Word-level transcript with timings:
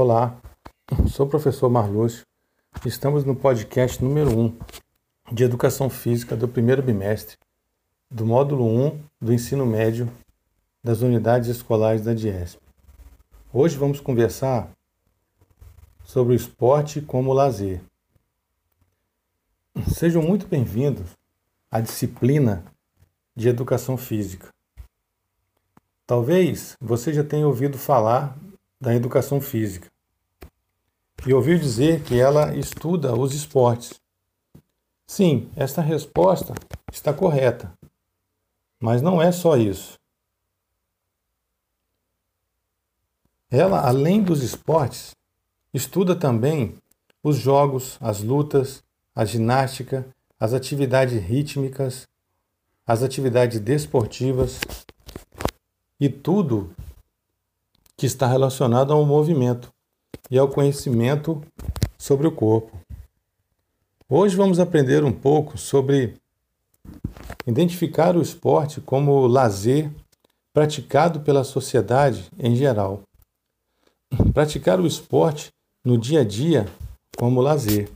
Olá, 0.00 0.40
sou 1.10 1.26
o 1.26 1.28
professor 1.28 1.68
Marlúcio. 1.68 2.22
Estamos 2.86 3.24
no 3.24 3.34
podcast 3.34 4.00
número 4.00 4.30
1 4.30 4.58
de 5.32 5.42
Educação 5.42 5.90
Física 5.90 6.36
do 6.36 6.46
primeiro 6.46 6.80
bimestre 6.80 7.36
do 8.08 8.24
módulo 8.24 8.64
1 8.64 9.00
do 9.20 9.32
ensino 9.32 9.66
médio 9.66 10.08
das 10.84 11.00
unidades 11.00 11.48
escolares 11.48 12.02
da 12.02 12.14
DIESP. 12.14 12.60
Hoje 13.52 13.76
vamos 13.76 13.98
conversar 13.98 14.70
sobre 16.04 16.32
o 16.32 16.36
esporte 16.36 17.00
como 17.00 17.32
lazer. 17.32 17.80
Sejam 19.92 20.22
muito 20.22 20.46
bem-vindos 20.46 21.10
à 21.68 21.80
disciplina 21.80 22.64
de 23.34 23.48
Educação 23.48 23.96
Física. 23.96 24.46
Talvez 26.06 26.76
você 26.80 27.12
já 27.12 27.24
tenha 27.24 27.48
ouvido 27.48 27.76
falar 27.76 28.38
da 28.80 28.94
educação 28.94 29.40
física 29.40 29.88
e 31.26 31.34
ouviu 31.34 31.58
dizer 31.58 32.02
que 32.04 32.18
ela 32.18 32.54
estuda 32.54 33.14
os 33.14 33.34
esportes. 33.34 34.00
Sim, 35.06 35.50
esta 35.56 35.82
resposta 35.82 36.54
está 36.92 37.12
correta, 37.12 37.72
mas 38.78 39.02
não 39.02 39.20
é 39.20 39.32
só 39.32 39.56
isso. 39.56 39.98
Ela, 43.50 43.86
além 43.86 44.22
dos 44.22 44.42
esportes, 44.42 45.16
estuda 45.72 46.14
também 46.14 46.76
os 47.22 47.36
jogos, 47.36 47.96
as 48.00 48.22
lutas, 48.22 48.82
a 49.14 49.24
ginástica, 49.24 50.06
as 50.38 50.52
atividades 50.52 51.20
rítmicas, 51.20 52.06
as 52.86 53.02
atividades 53.02 53.58
desportivas 53.60 54.60
e 55.98 56.08
tudo 56.08 56.74
que 57.98 58.06
está 58.06 58.28
relacionado 58.28 58.92
ao 58.92 59.04
movimento 59.04 59.72
e 60.30 60.38
ao 60.38 60.48
conhecimento 60.48 61.42
sobre 61.98 62.28
o 62.28 62.32
corpo. 62.32 62.78
Hoje 64.08 64.36
vamos 64.36 64.60
aprender 64.60 65.02
um 65.02 65.10
pouco 65.10 65.58
sobre 65.58 66.14
identificar 67.44 68.16
o 68.16 68.22
esporte 68.22 68.80
como 68.80 69.26
lazer 69.26 69.90
praticado 70.52 71.20
pela 71.20 71.42
sociedade 71.42 72.30
em 72.38 72.54
geral. 72.54 73.02
Praticar 74.32 74.80
o 74.80 74.86
esporte 74.86 75.50
no 75.84 75.98
dia 75.98 76.20
a 76.20 76.24
dia 76.24 76.68
como 77.16 77.40
lazer. 77.40 77.90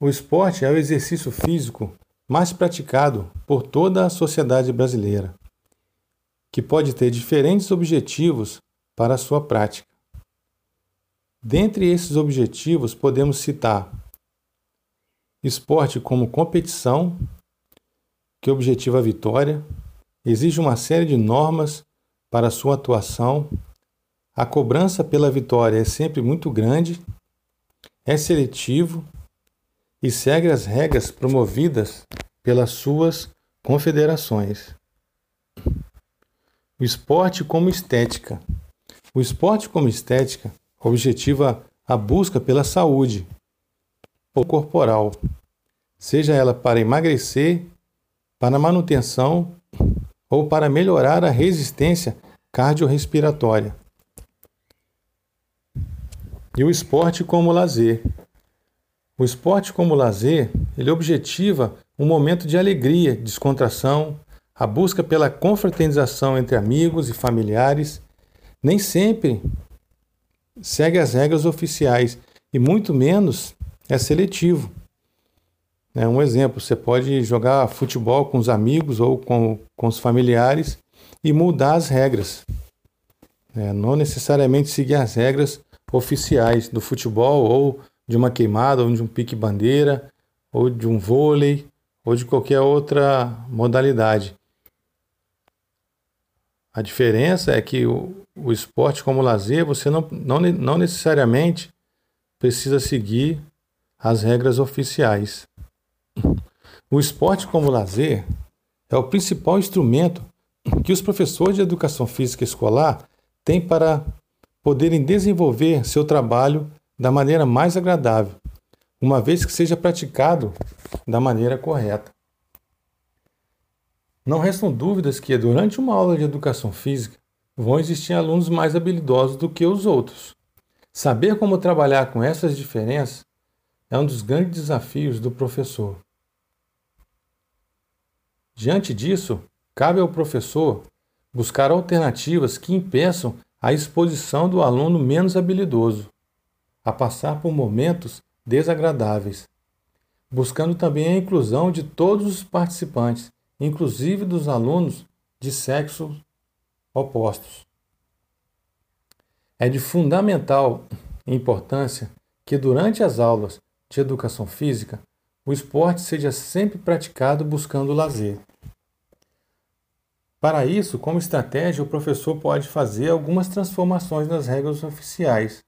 O 0.00 0.08
esporte 0.08 0.64
é 0.64 0.70
o 0.70 0.78
exercício 0.78 1.30
físico 1.30 1.92
mais 2.26 2.54
praticado 2.54 3.30
por 3.46 3.62
toda 3.62 4.06
a 4.06 4.10
sociedade 4.10 4.72
brasileira 4.72 5.34
que 6.52 6.62
pode 6.62 6.94
ter 6.94 7.10
diferentes 7.10 7.70
objetivos 7.70 8.58
para 8.96 9.14
a 9.14 9.18
sua 9.18 9.40
prática. 9.40 9.88
Dentre 11.42 11.86
esses 11.86 12.16
objetivos, 12.16 12.94
podemos 12.94 13.38
citar 13.38 13.92
esporte 15.42 16.00
como 16.00 16.28
competição, 16.28 17.16
que 18.42 18.50
objetiva 18.50 18.98
a 18.98 19.02
vitória, 19.02 19.64
exige 20.24 20.60
uma 20.60 20.76
série 20.76 21.06
de 21.06 21.16
normas 21.16 21.84
para 22.30 22.50
sua 22.50 22.74
atuação, 22.74 23.48
a 24.34 24.44
cobrança 24.46 25.02
pela 25.02 25.30
vitória 25.30 25.78
é 25.78 25.84
sempre 25.84 26.22
muito 26.22 26.50
grande, 26.50 27.00
é 28.04 28.16
seletivo 28.16 29.04
e 30.02 30.10
segue 30.10 30.50
as 30.50 30.64
regras 30.64 31.10
promovidas 31.10 32.04
pelas 32.42 32.70
suas 32.70 33.28
confederações. 33.64 34.77
O 36.80 36.84
esporte 36.84 37.42
como 37.42 37.68
estética. 37.68 38.40
O 39.12 39.20
esporte 39.20 39.68
como 39.68 39.88
estética 39.88 40.52
objetiva 40.80 41.64
a 41.84 41.96
busca 41.96 42.38
pela 42.38 42.62
saúde 42.62 43.26
corporal, 44.46 45.10
seja 45.98 46.32
ela 46.32 46.54
para 46.54 46.78
emagrecer, 46.78 47.66
para 48.38 48.56
manutenção 48.56 49.56
ou 50.30 50.46
para 50.46 50.68
melhorar 50.68 51.24
a 51.24 51.30
resistência 51.30 52.16
cardiorrespiratória. 52.52 53.74
E 56.56 56.62
o 56.62 56.70
esporte 56.70 57.24
como 57.24 57.50
lazer. 57.50 58.04
O 59.18 59.24
esporte 59.24 59.72
como 59.72 59.96
lazer, 59.96 60.52
ele 60.76 60.92
objetiva 60.92 61.76
um 61.98 62.06
momento 62.06 62.46
de 62.46 62.56
alegria, 62.56 63.16
descontração, 63.16 64.20
a 64.58 64.66
busca 64.66 65.04
pela 65.04 65.30
confraternização 65.30 66.36
entre 66.36 66.56
amigos 66.56 67.08
e 67.08 67.12
familiares 67.12 68.02
nem 68.62 68.78
sempre 68.78 69.40
segue 70.60 70.98
as 70.98 71.12
regras 71.12 71.44
oficiais 71.44 72.18
e 72.52 72.58
muito 72.58 72.92
menos 72.92 73.54
é 73.88 73.96
seletivo. 73.96 74.70
É 75.94 76.08
um 76.08 76.20
exemplo: 76.20 76.60
você 76.60 76.74
pode 76.74 77.22
jogar 77.22 77.68
futebol 77.68 78.26
com 78.26 78.38
os 78.38 78.48
amigos 78.48 78.98
ou 78.98 79.16
com, 79.16 79.58
com 79.76 79.86
os 79.86 79.98
familiares 79.98 80.78
e 81.22 81.32
mudar 81.32 81.74
as 81.74 81.88
regras. 81.88 82.44
É, 83.56 83.72
não 83.72 83.96
necessariamente 83.96 84.68
seguir 84.68 84.96
as 84.96 85.14
regras 85.14 85.60
oficiais 85.92 86.68
do 86.68 86.80
futebol 86.80 87.44
ou 87.44 87.80
de 88.08 88.16
uma 88.16 88.30
queimada 88.30 88.82
ou 88.82 88.92
de 88.92 89.02
um 89.02 89.06
pique-bandeira 89.06 90.08
ou 90.52 90.68
de 90.68 90.86
um 90.86 90.98
vôlei 90.98 91.66
ou 92.04 92.14
de 92.14 92.24
qualquer 92.24 92.60
outra 92.60 93.36
modalidade. 93.48 94.34
A 96.78 96.82
diferença 96.82 97.50
é 97.50 97.60
que 97.60 97.84
o, 97.86 98.14
o 98.36 98.52
esporte 98.52 99.02
como 99.02 99.20
lazer, 99.20 99.64
você 99.64 99.90
não, 99.90 100.06
não, 100.12 100.38
não 100.38 100.78
necessariamente 100.78 101.70
precisa 102.38 102.78
seguir 102.78 103.42
as 103.98 104.22
regras 104.22 104.60
oficiais. 104.60 105.44
O 106.88 107.00
esporte 107.00 107.48
como 107.48 107.68
lazer 107.68 108.24
é 108.88 108.96
o 108.96 109.02
principal 109.02 109.58
instrumento 109.58 110.24
que 110.84 110.92
os 110.92 111.02
professores 111.02 111.56
de 111.56 111.62
educação 111.62 112.06
física 112.06 112.44
escolar 112.44 113.08
têm 113.44 113.60
para 113.60 114.04
poderem 114.62 115.04
desenvolver 115.04 115.84
seu 115.84 116.04
trabalho 116.04 116.70
da 116.96 117.10
maneira 117.10 117.44
mais 117.44 117.76
agradável, 117.76 118.36
uma 119.00 119.20
vez 119.20 119.44
que 119.44 119.50
seja 119.50 119.76
praticado 119.76 120.52
da 121.04 121.18
maneira 121.18 121.58
correta. 121.58 122.12
Não 124.28 124.40
restam 124.40 124.70
dúvidas 124.70 125.18
que, 125.18 125.38
durante 125.38 125.80
uma 125.80 125.94
aula 125.94 126.14
de 126.14 126.22
educação 126.22 126.70
física, 126.70 127.16
vão 127.56 127.80
existir 127.80 128.12
alunos 128.12 128.50
mais 128.50 128.76
habilidosos 128.76 129.38
do 129.38 129.48
que 129.48 129.64
os 129.64 129.86
outros. 129.86 130.36
Saber 130.92 131.38
como 131.38 131.56
trabalhar 131.56 132.12
com 132.12 132.22
essas 132.22 132.54
diferenças 132.54 133.24
é 133.88 133.98
um 133.98 134.04
dos 134.04 134.20
grandes 134.20 134.60
desafios 134.60 135.18
do 135.18 135.30
professor. 135.30 135.96
Diante 138.54 138.92
disso, 138.92 139.40
cabe 139.74 139.98
ao 139.98 140.08
professor 140.08 140.82
buscar 141.32 141.70
alternativas 141.70 142.58
que 142.58 142.74
impeçam 142.74 143.34
a 143.58 143.72
exposição 143.72 144.46
do 144.46 144.60
aluno 144.60 144.98
menos 144.98 145.38
habilidoso 145.38 146.10
a 146.84 146.92
passar 146.92 147.40
por 147.40 147.50
momentos 147.50 148.22
desagradáveis, 148.44 149.48
buscando 150.30 150.74
também 150.74 151.08
a 151.08 151.16
inclusão 151.16 151.72
de 151.72 151.82
todos 151.82 152.26
os 152.26 152.44
participantes 152.44 153.32
inclusive 153.60 154.24
dos 154.24 154.48
alunos 154.48 155.04
de 155.40 155.50
sexos 155.50 156.16
opostos. 156.94 157.66
É 159.58 159.68
de 159.68 159.78
fundamental 159.78 160.84
importância 161.26 162.10
que 162.44 162.56
durante 162.56 163.02
as 163.02 163.18
aulas 163.18 163.60
de 163.90 164.00
educação 164.00 164.46
física 164.46 165.00
o 165.44 165.52
esporte 165.52 166.00
seja 166.00 166.30
sempre 166.30 166.78
praticado 166.78 167.44
buscando 167.44 167.92
lazer. 167.92 168.38
Para 170.40 170.64
isso, 170.64 170.98
como 170.98 171.18
estratégia, 171.18 171.82
o 171.82 171.86
professor 171.86 172.36
pode 172.36 172.68
fazer 172.68 173.10
algumas 173.10 173.48
transformações 173.48 174.28
nas 174.28 174.46
regras 174.46 174.84
oficiais, 174.84 175.64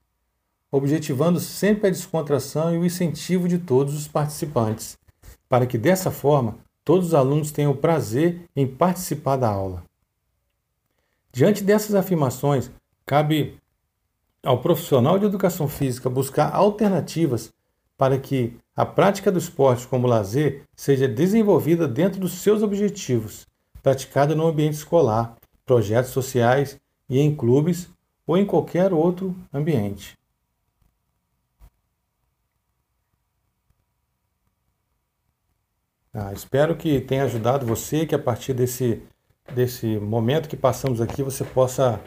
objetivando 0.71 1.41
sempre 1.41 1.89
a 1.89 1.91
descontração 1.91 2.73
e 2.73 2.79
o 2.79 2.85
incentivo 2.85 3.49
de 3.49 3.59
todos 3.59 3.95
os 3.95 4.07
participantes, 4.07 4.97
para 5.49 5.67
que 5.67 5.77
dessa 5.77 6.11
forma 6.11 6.59
todos 6.85 7.09
os 7.09 7.15
alunos 7.15 7.53
tenham 7.53 7.77
prazer 7.77 8.43
em 8.55 8.67
participar 8.67 9.37
da 9.37 9.49
aula. 9.49 9.82
Diante 11.32 11.62
dessas 11.62 11.94
afirmações, 11.94 12.71
cabe 13.06 13.59
ao 14.43 14.61
profissional 14.61 15.19
de 15.19 15.27
educação 15.27 15.69
física 15.69 16.09
buscar 16.09 16.55
alternativas 16.55 17.53
para 17.97 18.19
que 18.19 18.56
a 18.75 18.87
prática 18.87 19.31
do 19.31 19.38
esporte 19.38 19.87
como 19.87 20.06
lazer 20.06 20.62
seja 20.75 21.06
desenvolvida 21.06 21.87
dentro 21.87 22.19
dos 22.19 22.32
seus 22.32 22.62
objetivos, 22.62 23.47
praticada 23.83 24.35
no 24.35 24.47
ambiente 24.47 24.75
escolar, 24.75 25.37
projetos 25.67 26.11
sociais 26.11 26.81
e 27.09 27.21
em 27.21 27.35
clubes 27.35 27.91
ou 28.26 28.37
em 28.37 28.47
qualquer 28.47 28.93
outro 28.93 29.37
ambiente. 29.53 30.20
Ah, 36.23 36.35
espero 36.35 36.77
que 36.77 37.01
tenha 37.01 37.25
ajudado 37.25 37.65
você, 37.65 38.05
que 38.05 38.15
a 38.15 38.19
partir 38.19 38.53
desse, 38.53 39.03
desse 39.55 39.99
momento 39.99 40.51
que 40.51 40.57
passamos 40.57 41.01
aqui 41.01 41.23
você 41.23 41.43
possa 41.45 41.99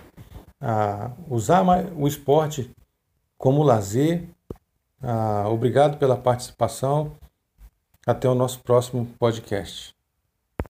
ah, 0.62 1.12
usar 1.28 1.64
o 1.98 2.08
esporte 2.08 2.70
como 3.40 3.64
lazer. 3.64 4.30
Ah, 5.02 5.46
obrigado 5.50 5.98
pela 5.98 6.16
participação. 6.16 7.14
Até 8.06 8.30
o 8.30 8.36
nosso 8.36 8.60
próximo 8.62 9.08
podcast. 9.18 9.96